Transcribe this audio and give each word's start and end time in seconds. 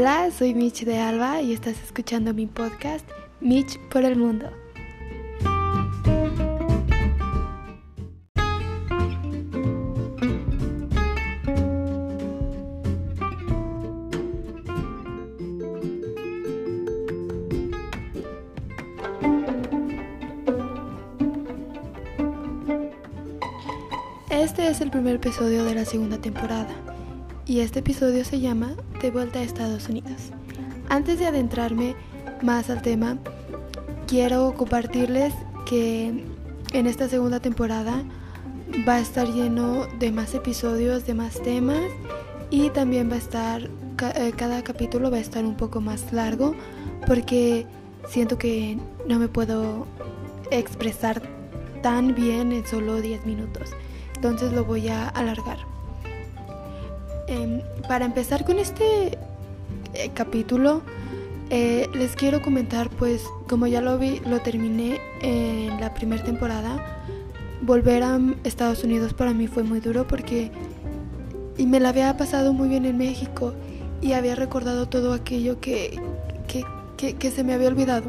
Hola, 0.00 0.30
soy 0.30 0.54
Mitch 0.54 0.84
de 0.84 0.96
Alba 1.00 1.42
y 1.42 1.52
estás 1.52 1.82
escuchando 1.82 2.32
mi 2.32 2.46
podcast 2.46 3.04
Mitch 3.40 3.80
por 3.90 4.04
el 4.04 4.14
Mundo. 4.14 4.48
Este 24.30 24.68
es 24.68 24.80
el 24.80 24.92
primer 24.92 25.16
episodio 25.16 25.64
de 25.64 25.74
la 25.74 25.84
segunda 25.84 26.18
temporada 26.18 26.87
y 27.48 27.60
este 27.60 27.78
episodio 27.78 28.26
se 28.26 28.40
llama 28.40 28.74
De 29.00 29.10
vuelta 29.10 29.38
a 29.38 29.42
Estados 29.42 29.88
Unidos. 29.88 30.32
Antes 30.90 31.18
de 31.18 31.26
adentrarme 31.26 31.96
más 32.42 32.68
al 32.68 32.82
tema, 32.82 33.16
quiero 34.06 34.52
compartirles 34.52 35.32
que 35.64 36.24
en 36.72 36.86
esta 36.86 37.08
segunda 37.08 37.40
temporada 37.40 38.04
va 38.86 38.96
a 38.96 39.00
estar 39.00 39.26
lleno 39.26 39.86
de 39.98 40.12
más 40.12 40.34
episodios, 40.34 41.06
de 41.06 41.14
más 41.14 41.42
temas 41.42 41.90
y 42.50 42.68
también 42.68 43.10
va 43.10 43.14
a 43.14 43.18
estar, 43.18 43.70
eh, 44.14 44.32
cada 44.36 44.62
capítulo 44.62 45.10
va 45.10 45.16
a 45.16 45.20
estar 45.20 45.46
un 45.46 45.56
poco 45.56 45.80
más 45.80 46.12
largo 46.12 46.54
porque 47.06 47.66
siento 48.08 48.36
que 48.36 48.78
no 49.08 49.18
me 49.18 49.28
puedo 49.28 49.86
expresar 50.50 51.22
tan 51.82 52.14
bien 52.14 52.52
en 52.52 52.66
solo 52.66 53.00
10 53.00 53.24
minutos. 53.24 53.70
Entonces 54.16 54.52
lo 54.52 54.66
voy 54.66 54.88
a 54.88 55.08
alargar. 55.08 55.77
Em, 57.28 57.60
para 57.86 58.06
empezar 58.06 58.44
con 58.44 58.58
este 58.58 59.18
eh, 59.92 60.10
capítulo, 60.14 60.80
eh, 61.50 61.86
les 61.92 62.16
quiero 62.16 62.40
comentar, 62.40 62.88
pues, 62.88 63.22
como 63.48 63.66
ya 63.66 63.82
lo 63.82 63.98
vi, 63.98 64.20
lo 64.20 64.40
terminé 64.40 64.98
en 65.20 65.78
la 65.78 65.92
primera 65.92 66.24
temporada. 66.24 67.04
Volver 67.60 68.02
a 68.02 68.18
Estados 68.44 68.82
Unidos 68.82 69.12
para 69.12 69.34
mí 69.34 69.46
fue 69.46 69.62
muy 69.62 69.80
duro 69.80 70.06
porque 70.06 70.50
y 71.58 71.66
me 71.66 71.80
la 71.80 71.90
había 71.90 72.16
pasado 72.16 72.52
muy 72.52 72.68
bien 72.68 72.86
en 72.86 72.96
México 72.96 73.52
y 74.00 74.12
había 74.12 74.36
recordado 74.36 74.88
todo 74.88 75.12
aquello 75.12 75.60
que, 75.60 76.00
que, 76.96 77.14
que 77.14 77.30
se 77.30 77.44
me 77.44 77.52
había 77.52 77.68
olvidado. 77.68 78.06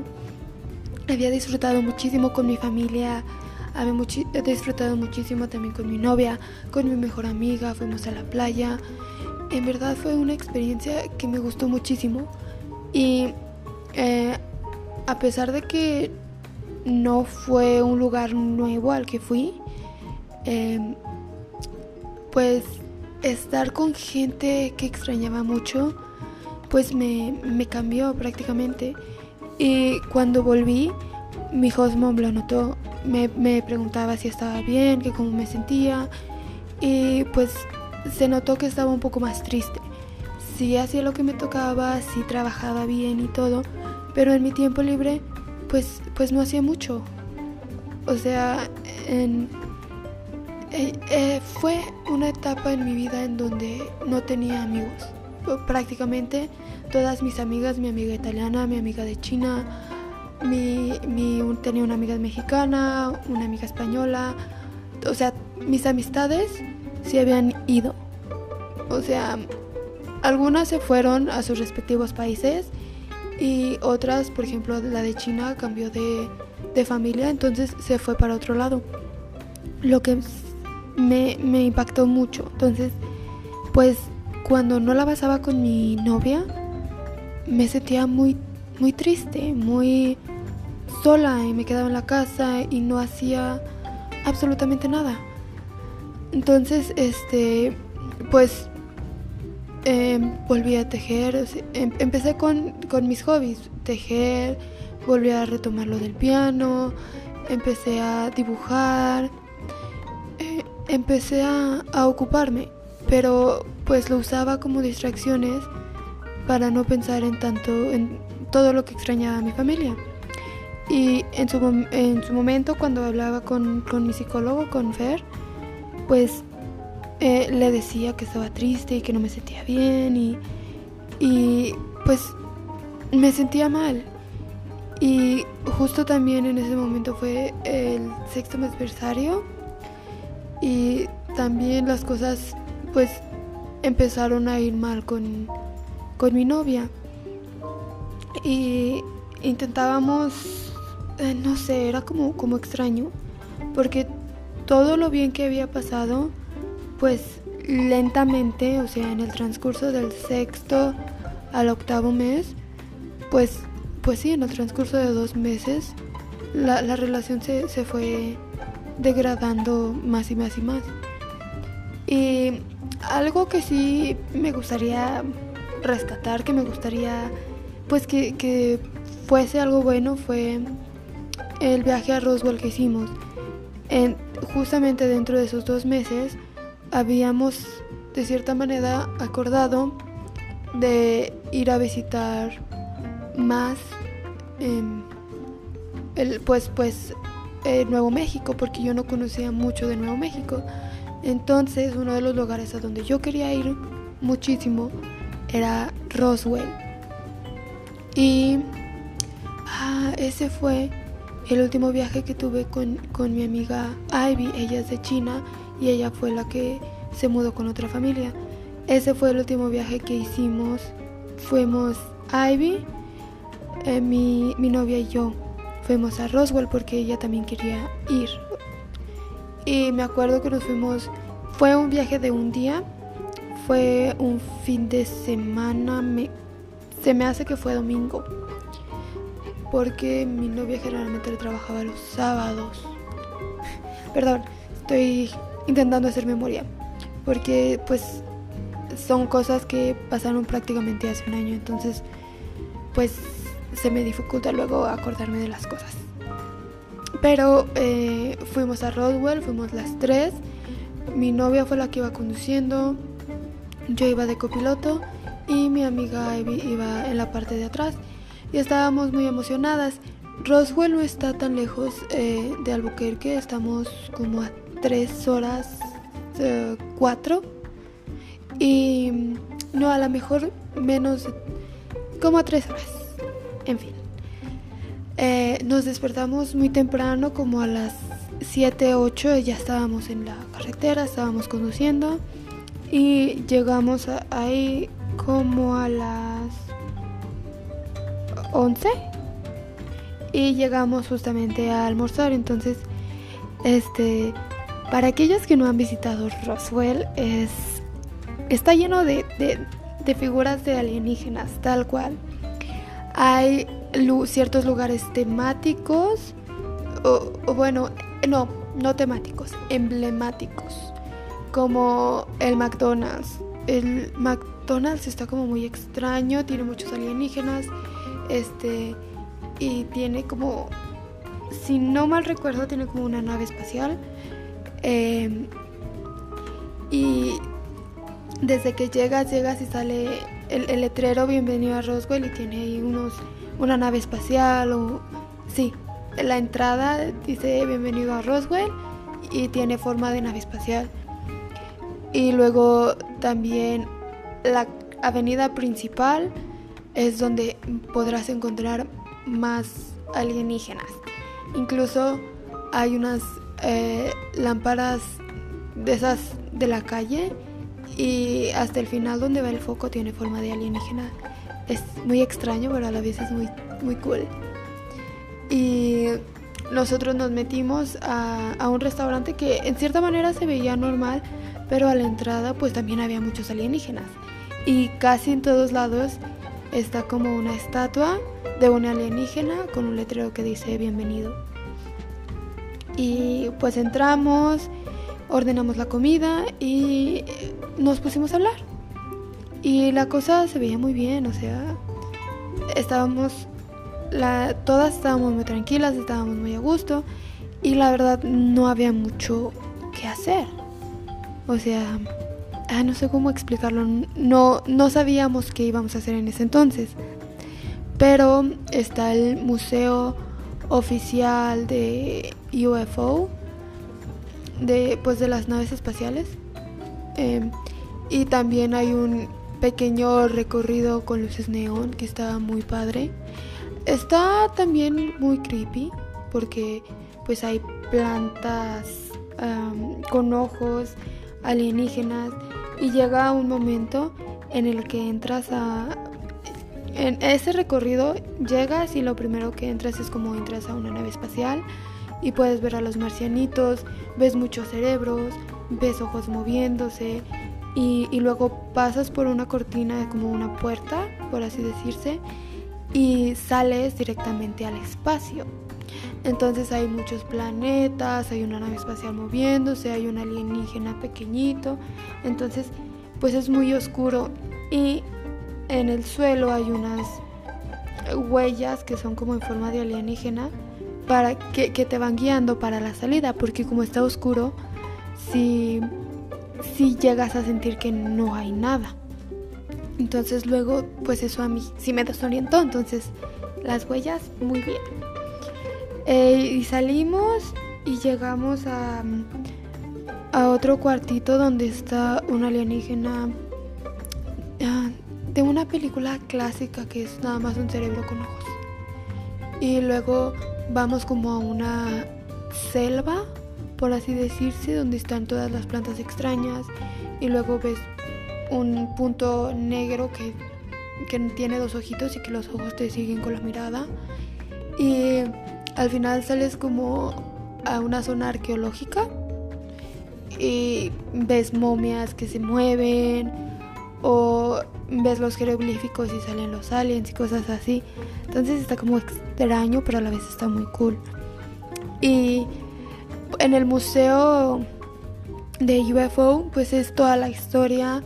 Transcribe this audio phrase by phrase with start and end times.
[1.09, 3.23] Había disfrutado muchísimo con mi familia,
[4.33, 6.39] he disfrutado muchísimo también con mi novia,
[6.71, 8.77] con mi mejor amiga, fuimos a la playa.
[9.51, 12.27] En verdad fue una experiencia que me gustó muchísimo.
[12.93, 13.33] Y
[13.93, 14.37] eh,
[15.07, 16.11] a pesar de que
[16.85, 19.53] no fue un lugar nuevo al que fui,
[20.45, 20.95] em,
[22.31, 22.63] pues
[23.21, 25.95] estar con gente que extrañaba mucho,
[26.69, 28.93] pues me, me cambió prácticamente.
[29.57, 30.91] Y cuando volví,
[31.51, 36.09] mi host mom lo notó me, preguntaba si estaba bien, que cómo me sentía
[36.81, 37.51] y pues
[38.15, 39.79] se notó que estaba un poco más triste.
[40.57, 43.63] Sí hacía lo que me tocaba, sí trabajaba bien y todo,
[44.13, 45.21] pero en mi tiempo libre
[45.69, 47.01] pues, pues no hacía mucho.
[48.05, 48.67] O sea,
[49.07, 49.47] eh,
[50.71, 55.07] eh, fue una etapa en mi vida en donde no tenía amigos.
[55.67, 56.49] Prácticamente
[56.91, 59.63] todas mis amigas, mi amiga italiana, mi amiga de China,
[60.43, 60.99] mi,
[61.61, 64.35] tenía una amiga mexicana, una amiga española.
[65.07, 65.33] O sea,
[65.65, 66.51] mis amistades
[67.03, 67.95] se habían ido.
[68.89, 69.37] O sea,
[70.21, 72.67] algunas se fueron a sus respectivos países
[73.39, 76.27] y otras, por ejemplo, la de China cambió de,
[76.75, 78.81] de familia, entonces se fue para otro lado.
[79.81, 80.19] Lo que
[80.97, 82.49] me, me impactó mucho.
[82.53, 82.91] Entonces,
[83.73, 83.97] pues
[84.43, 86.43] cuando no la pasaba con mi novia,
[87.47, 88.35] me sentía muy,
[88.79, 90.17] muy triste, muy
[91.03, 93.61] sola y me quedaba en la casa y no hacía
[94.25, 95.17] absolutamente nada.
[96.31, 97.75] Entonces, este,
[98.31, 98.67] pues
[99.85, 102.73] em, volví a tejer, em, empecé con,
[103.03, 104.57] mis hobbies, tejer,
[105.07, 106.93] volví a retomar lo del piano,
[107.49, 109.29] empecé a dibujar,
[110.37, 112.69] eh, empecé a, a ocuparme,
[113.07, 115.63] pero pues lo usaba como distracciones
[116.45, 119.95] para no pensar en tanto, en todo lo que extrañaba a mi familia.
[120.89, 121.57] Y en su,
[121.91, 125.21] en su momento, cuando hablaba con, mi psicólogo, con Fer,
[126.07, 126.43] pues
[127.19, 130.37] eh, le decía que estaba triste y que no me sentía bien y,
[131.19, 132.21] y pues
[133.11, 134.03] me sentía mal.
[134.99, 135.45] Y
[135.77, 139.43] justo también en ese momento fue el sexto aniversario
[140.61, 141.05] y
[141.35, 142.55] también las cosas
[142.93, 143.09] pues
[143.83, 145.47] empezaron a ir mal con,
[146.17, 146.89] con mi novia.
[148.43, 149.03] Y
[149.41, 150.69] intentábamos
[151.19, 153.11] eh, no sé, era como, como extraño,
[153.75, 154.07] porque
[154.65, 156.29] todo lo bien que había pasado,
[156.97, 160.93] pues lentamente, o sea, en el transcurso del sexto
[161.51, 162.55] al octavo mes,
[163.31, 163.59] pues,
[164.01, 165.93] pues sí, en el transcurso de dos meses,
[166.53, 168.37] la, la relación se, se fue
[168.97, 170.83] degradando más y más y más.
[172.07, 172.61] Y
[173.01, 175.21] algo que sí me gustaría
[175.83, 177.29] rescatar, que me gustaría
[177.89, 178.79] pues que, que
[179.27, 180.61] fuese algo bueno fue
[181.59, 183.09] el viaje a Roswell que hicimos.
[183.89, 184.15] En,
[184.53, 186.37] justamente dentro de esos dos meses
[186.91, 187.65] habíamos
[188.13, 189.97] de cierta manera acordado
[190.75, 192.51] de ir a visitar
[193.35, 193.77] más
[194.59, 195.03] el,
[196.41, 197.13] pues pues
[197.89, 200.61] Nuevo México porque yo no conocía mucho de Nuevo México
[201.23, 203.75] entonces uno de los lugares a donde yo quería ir
[204.21, 204.91] muchísimo
[205.51, 206.88] era Roswell
[208.19, 208.59] y
[209.65, 210.89] ah, ese fue
[211.49, 212.99] el último viaje que tuve con,
[213.33, 215.41] mi amiga Ivy, ella es de China
[215.79, 216.81] y ella fue la que
[217.15, 218.33] se mudó con otra familia.
[218.87, 220.81] Ese fue el último viaje que hicimos
[221.37, 221.97] fuimos
[222.33, 222.85] Ivy,
[223.85, 225.31] eh, mi, mi novia y yo.
[225.83, 228.29] Fuimos a Roswell porque ella también quería ir.
[229.63, 231.09] Y me acuerdo que nos fuimos,
[231.53, 232.83] fue un viaje de un día,
[233.65, 236.29] fue un fin de semana, me,
[237.01, 238.23] se me hace que fue domingo,
[239.71, 242.83] porque mi novia generalmente trabajaba los sábados.
[244.13, 244.41] Perdón,
[244.81, 245.29] estoy
[245.67, 246.63] intentando hacer memoria,
[247.25, 248.23] porque pues
[248.97, 252.03] son cosas que pasaron prácticamente hace un año, entonces
[252.93, 253.15] pues
[253.73, 255.93] se me dificulta luego acordarme de las cosas.
[257.21, 260.33] Pero eh, fuimos a Roswell, fuimos las tres.
[261.15, 262.95] Mi novia fue la que iba conduciendo,
[263.87, 265.01] yo iba de copiloto
[265.49, 267.95] y mi amiga Ivy iba en la parte de atrás.
[268.53, 269.95] Y estábamos muy emocionadas.
[270.45, 274.51] Roswell no está tan lejos eh, de Albuquerque, estamos como a
[274.81, 275.79] tres horas,
[276.39, 277.41] eh, cuatro.
[278.59, 279.35] Y
[279.73, 281.27] no, a lo mejor menos,
[282.21, 282.87] como a tres horas.
[283.65, 283.91] En fin.
[285.17, 287.93] Eh, nos despertamos muy temprano, como a las
[288.39, 292.19] 7, 8, ya estábamos en la carretera, estábamos conduciendo
[292.89, 294.89] y llegamos ahí
[295.25, 296.51] como a las
[298.53, 298.89] 11
[300.31, 302.31] y llegamos justamente a almorzar.
[302.31, 302.77] Entonces,
[303.63, 304.33] este,
[304.91, 307.49] para aquellos que no han visitado Roswell, es,
[308.49, 309.25] está lleno de,
[310.05, 312.17] de figuras de alienígenas, tal cual.
[313.15, 313.67] Hay
[314.25, 316.33] ciertos lugares temáticos,
[317.03, 317.89] o, bueno,
[318.27, 318.47] no,
[318.81, 320.93] no temáticos, emblemáticos,
[321.51, 323.39] como el McDonald's.
[323.67, 327.65] El McDonald's está como muy extraño, tiene muchos alienígenas,
[328.29, 328.95] este,
[329.57, 330.69] y tiene como,
[331.63, 333.97] si no mal recuerdo, tiene como una nave espacial.
[334.83, 335.47] Em,
[336.91, 337.33] y
[338.41, 340.07] desde que llegas, llegas y sale
[340.49, 343.13] el, el, letrero Bienvenido a Roswell y tiene ahí unos
[343.57, 345.01] una nave espacial o...
[345.53, 345.73] Sí,
[346.15, 348.71] la entrada dice bienvenido a Roswell
[349.31, 350.87] y tiene forma de nave espacial.
[352.13, 353.87] Y luego también
[354.43, 354.67] la
[355.01, 356.31] avenida principal
[356.95, 357.57] es donde
[357.93, 358.87] podrás encontrar
[359.25, 360.87] más alienígenas.
[361.55, 362.19] Incluso
[362.73, 363.21] hay unas
[363.63, 365.01] eh, lámparas
[365.75, 366.19] de esas
[366.51, 367.33] de la calle
[367.97, 371.09] y hasta el final donde va el foco tiene forma de alienígena
[371.69, 373.47] es muy extraño, pero a la vez es muy,
[373.81, 374.27] muy cool.
[375.49, 376.07] Y
[376.71, 381.21] nosotros nos metimos a, a, un restaurante que en cierta manera se veía normal,
[381.69, 384.05] pero a la entrada pues también había muchos alienígenas.
[384.65, 386.13] Y casi en todos lados
[386.71, 388.19] está como una estatua
[388.59, 391.33] de una alienígena con un letrero que dice bienvenido.
[392.95, 394.69] Y pues entramos,
[395.29, 397.23] ordenamos la comida y
[397.77, 398.57] nos pusimos a hablar.
[399.61, 401.75] Y la cosa se veía muy bien, o sea,
[402.75, 403.47] estábamos,
[404.11, 407.03] la, todas estábamos muy tranquilas, estábamos muy a gusto
[407.61, 409.51] y la verdad no había mucho
[409.99, 410.45] que hacer.
[411.47, 411.99] O sea,
[412.69, 413.85] ah, no sé cómo explicarlo,
[414.15, 416.89] no, no sabíamos qué íbamos a hacer en ese entonces.
[417.97, 420.15] Pero está el museo
[420.69, 423.29] oficial de UFO,
[424.61, 426.27] de, pues de las naves espaciales.
[427.17, 427.51] Em,
[428.09, 429.27] y también hay un
[429.59, 433.11] pequeño recorrido con luces neón que está muy padre.
[433.85, 435.91] Está también muy creepy
[436.31, 436.83] porque
[437.25, 437.61] pues hay
[437.91, 438.87] plantas
[440.09, 440.95] con ojos
[441.43, 442.31] alienígenas
[442.79, 444.13] y llega un momento
[444.51, 445.89] en el que entras a
[446.95, 448.15] en ese recorrido
[448.45, 451.63] llegas y lo primero que entras es como entras a una nave espacial
[452.21, 453.85] y puedes ver a los marcianitos,
[454.17, 455.33] ves muchos cerebros,
[455.69, 457.21] ves ojos moviéndose
[457.75, 462.19] y, luego pasas por una cortina como una puerta, por así decirse,
[462.93, 465.45] y sales directamente al espacio.
[466.23, 471.77] Entonces hay muchos planetas, hay una nave espacial moviéndose, hay un alienígena pequeñito.
[472.23, 472.67] Entonces,
[473.19, 474.29] pues es muy oscuro
[474.71, 475.03] y
[475.69, 477.07] en el suelo hay unas
[478.15, 480.49] huellas que son como en forma de alienígena
[481.07, 484.53] para que, te van guiando para la salida, porque como está oscuro,
[485.31, 485.81] si
[486.75, 488.95] si llegas a sentir que no hay nada.
[489.97, 492.61] Entonces luego, pues eso a mí sí me desorientó.
[492.61, 493.05] Entonces
[493.63, 494.81] las huellas, muy bien.
[496.11, 497.53] Eh, y salimos
[497.85, 499.03] y llegamos a,
[500.31, 503.29] a otro cuartito donde está una alienígena
[504.65, 504.89] ah,
[505.31, 508.43] de una película clásica que es nada más un cerebro con ojos.
[509.61, 510.33] Y luego
[510.71, 512.05] vamos como a una
[512.71, 513.23] selva
[513.77, 516.65] por así decirse, donde están todas las plantas extrañas
[517.19, 517.77] y luego ves
[518.49, 520.33] un punto negro que
[521.07, 523.87] que tiene dos ojitos y que los ojos te siguen con la mirada.
[524.77, 525.23] Y
[525.79, 527.13] al final sales como
[527.63, 529.07] a una zona arqueológica
[530.37, 533.31] y ves momias que se mueven
[534.01, 534.59] o
[534.89, 537.81] ves los jeroglíficos y salen los aliens y cosas así.
[538.27, 540.99] Entonces está como extraño, pero a la vez está muy cool.
[542.01, 542.45] Y
[543.39, 544.59] en el museo
[545.61, 548.03] de UFO, pues es toda la historia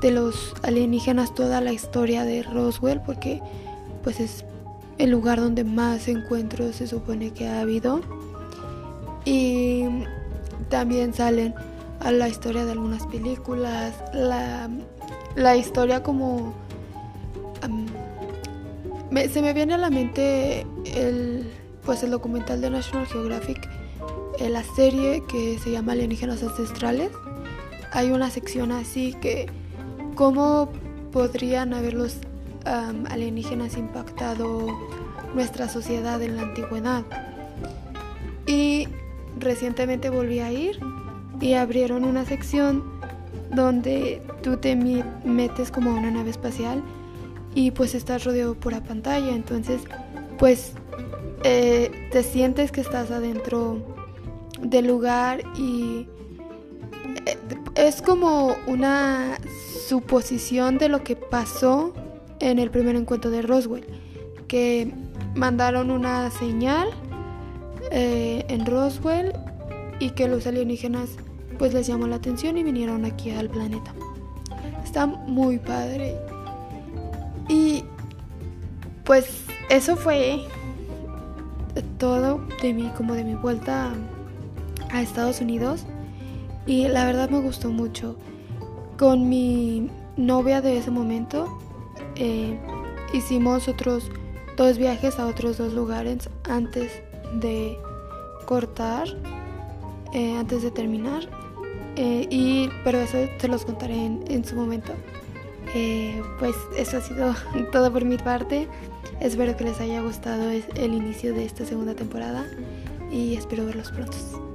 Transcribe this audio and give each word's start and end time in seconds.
de 0.00 0.12
los 0.12 0.54
alienígenas, 0.62 1.34
toda 1.34 1.60
la 1.60 1.72
historia 1.72 2.22
de 2.22 2.44
Roswell, 2.44 3.00
porque 3.00 3.42
pues 4.04 4.20
es 4.20 4.44
el 4.98 5.10
lugar 5.10 5.40
donde 5.40 5.64
más 5.64 6.08
encuentros 6.08 6.76
se 6.76 6.86
supone 6.86 7.32
que 7.32 7.48
ha 7.48 7.60
habido. 7.60 8.00
Y 9.24 9.84
también 10.68 11.12
salen 11.12 11.54
a 12.00 12.12
la 12.12 12.28
historia 12.28 12.64
de 12.64 12.72
algunas 12.72 13.06
películas, 13.06 13.94
la, 14.12 14.68
la 15.34 15.56
historia 15.56 16.02
como... 16.02 16.54
se 19.30 19.42
me 19.42 19.52
viene 19.52 19.74
a 19.74 19.78
la 19.78 19.90
mente 19.90 20.66
el, 20.84 21.50
pues 21.84 22.02
el 22.02 22.10
documental 22.10 22.60
de 22.60 22.70
National 22.70 23.06
Geographic, 23.06 23.68
en 24.38 24.52
la 24.52 24.62
serie 24.62 25.22
que 25.28 25.58
se 25.58 25.70
llama 25.70 25.92
Alienígenas 25.92 26.42
Ancestrales. 26.42 27.10
Hay 27.92 28.10
una 28.10 28.30
sección 28.30 28.72
así 28.72 29.14
que 29.14 29.46
cómo 30.14 30.68
podrían 31.12 31.72
haber 31.72 31.94
alienígenas 32.66 33.76
impactado 33.76 34.66
nuestra 35.34 35.68
sociedad 35.68 36.20
en 36.22 36.36
la 36.36 36.42
antigüedad. 36.42 37.04
Y 38.46 38.88
recientemente 39.38 40.10
volví 40.10 40.40
a 40.40 40.52
ir 40.52 40.78
y 41.40 41.54
abrieron 41.54 42.04
una 42.04 42.24
sección 42.24 42.82
donde 43.54 44.22
tú 44.42 44.56
te 44.56 44.74
metes 44.76 45.70
como 45.70 45.90
una 45.92 46.10
nave 46.10 46.30
espacial 46.30 46.82
y 47.54 47.70
pues 47.70 47.94
estás 47.94 48.24
rodeado 48.24 48.54
por 48.54 48.72
la 48.72 48.82
pantalla, 48.82 49.30
entonces 49.30 49.82
pues 50.38 50.72
eh, 51.44 52.08
te 52.12 52.22
sientes 52.22 52.72
que 52.72 52.80
estás 52.80 53.10
adentro 53.10 53.78
del 54.60 54.86
lugar 54.86 55.42
y 55.56 56.06
eh, 57.24 57.38
es 57.74 58.02
como 58.02 58.56
una 58.66 59.38
suposición 59.88 60.78
de 60.78 60.88
lo 60.88 61.02
que 61.04 61.16
pasó 61.16 61.92
en 62.40 62.58
el 62.58 62.70
primer 62.70 62.96
encuentro 62.96 63.30
de 63.30 63.42
Roswell, 63.42 63.84
que 64.48 64.92
mandaron 65.34 65.90
una 65.90 66.30
señal 66.30 66.88
eh, 67.90 68.44
en 68.48 68.66
Roswell 68.66 69.32
y 69.98 70.10
que 70.10 70.28
los 70.28 70.46
alienígenas 70.46 71.10
pues 71.58 71.72
les 71.72 71.86
llamó 71.86 72.06
la 72.06 72.16
atención 72.16 72.58
y 72.58 72.62
vinieron 72.62 73.04
aquí 73.04 73.30
al 73.30 73.48
planeta. 73.48 73.92
Está 74.84 75.06
muy 75.06 75.58
padre. 75.58 76.16
Y 77.48 77.84
pues 79.04 79.44
eso 79.70 79.96
fue 79.96 80.40
todo 81.98 82.40
de 82.62 82.72
mí, 82.72 82.90
como 82.96 83.14
de 83.14 83.24
mi 83.24 83.34
vuelta 83.34 83.92
a 84.90 85.02
Estados 85.02 85.40
Unidos. 85.40 85.84
Y 86.66 86.88
la 86.88 87.04
verdad 87.04 87.30
me 87.30 87.40
gustó 87.40 87.70
mucho. 87.70 88.16
Con 88.98 89.28
mi 89.28 89.90
novia 90.16 90.60
de 90.60 90.78
ese 90.78 90.90
momento 90.90 91.58
eh, 92.16 92.58
hicimos 93.12 93.68
otros 93.68 94.10
dos 94.56 94.78
viajes 94.78 95.18
a 95.18 95.26
otros 95.26 95.58
dos 95.58 95.72
lugares 95.72 96.28
antes 96.48 97.02
de 97.34 97.78
cortar, 98.46 99.08
eh, 100.12 100.36
antes 100.36 100.62
de 100.62 100.70
terminar. 100.70 101.28
Eh, 101.96 102.26
y, 102.30 102.68
pero 102.84 102.98
eso 102.98 103.18
te 103.38 103.48
los 103.48 103.64
contaré 103.64 103.94
en, 104.04 104.44
su 104.44 104.54
momento. 104.54 104.92
Pues 106.38 106.54
eso 106.76 106.98
ha 106.98 107.00
sido 107.00 107.34
todo 107.72 107.92
por 107.92 108.04
mi 108.04 108.16
parte. 108.16 108.68
Espero 109.20 109.56
que 109.56 109.64
les 109.64 109.80
haya 109.80 110.00
gustado 110.00 110.50
el 110.50 110.94
inicio 110.94 111.34
de 111.34 111.44
esta 111.44 111.64
segunda 111.64 111.94
temporada 111.94 112.46
y 113.10 113.34
espero 113.34 113.64
verlos 113.64 113.90
pronto. 113.90 114.45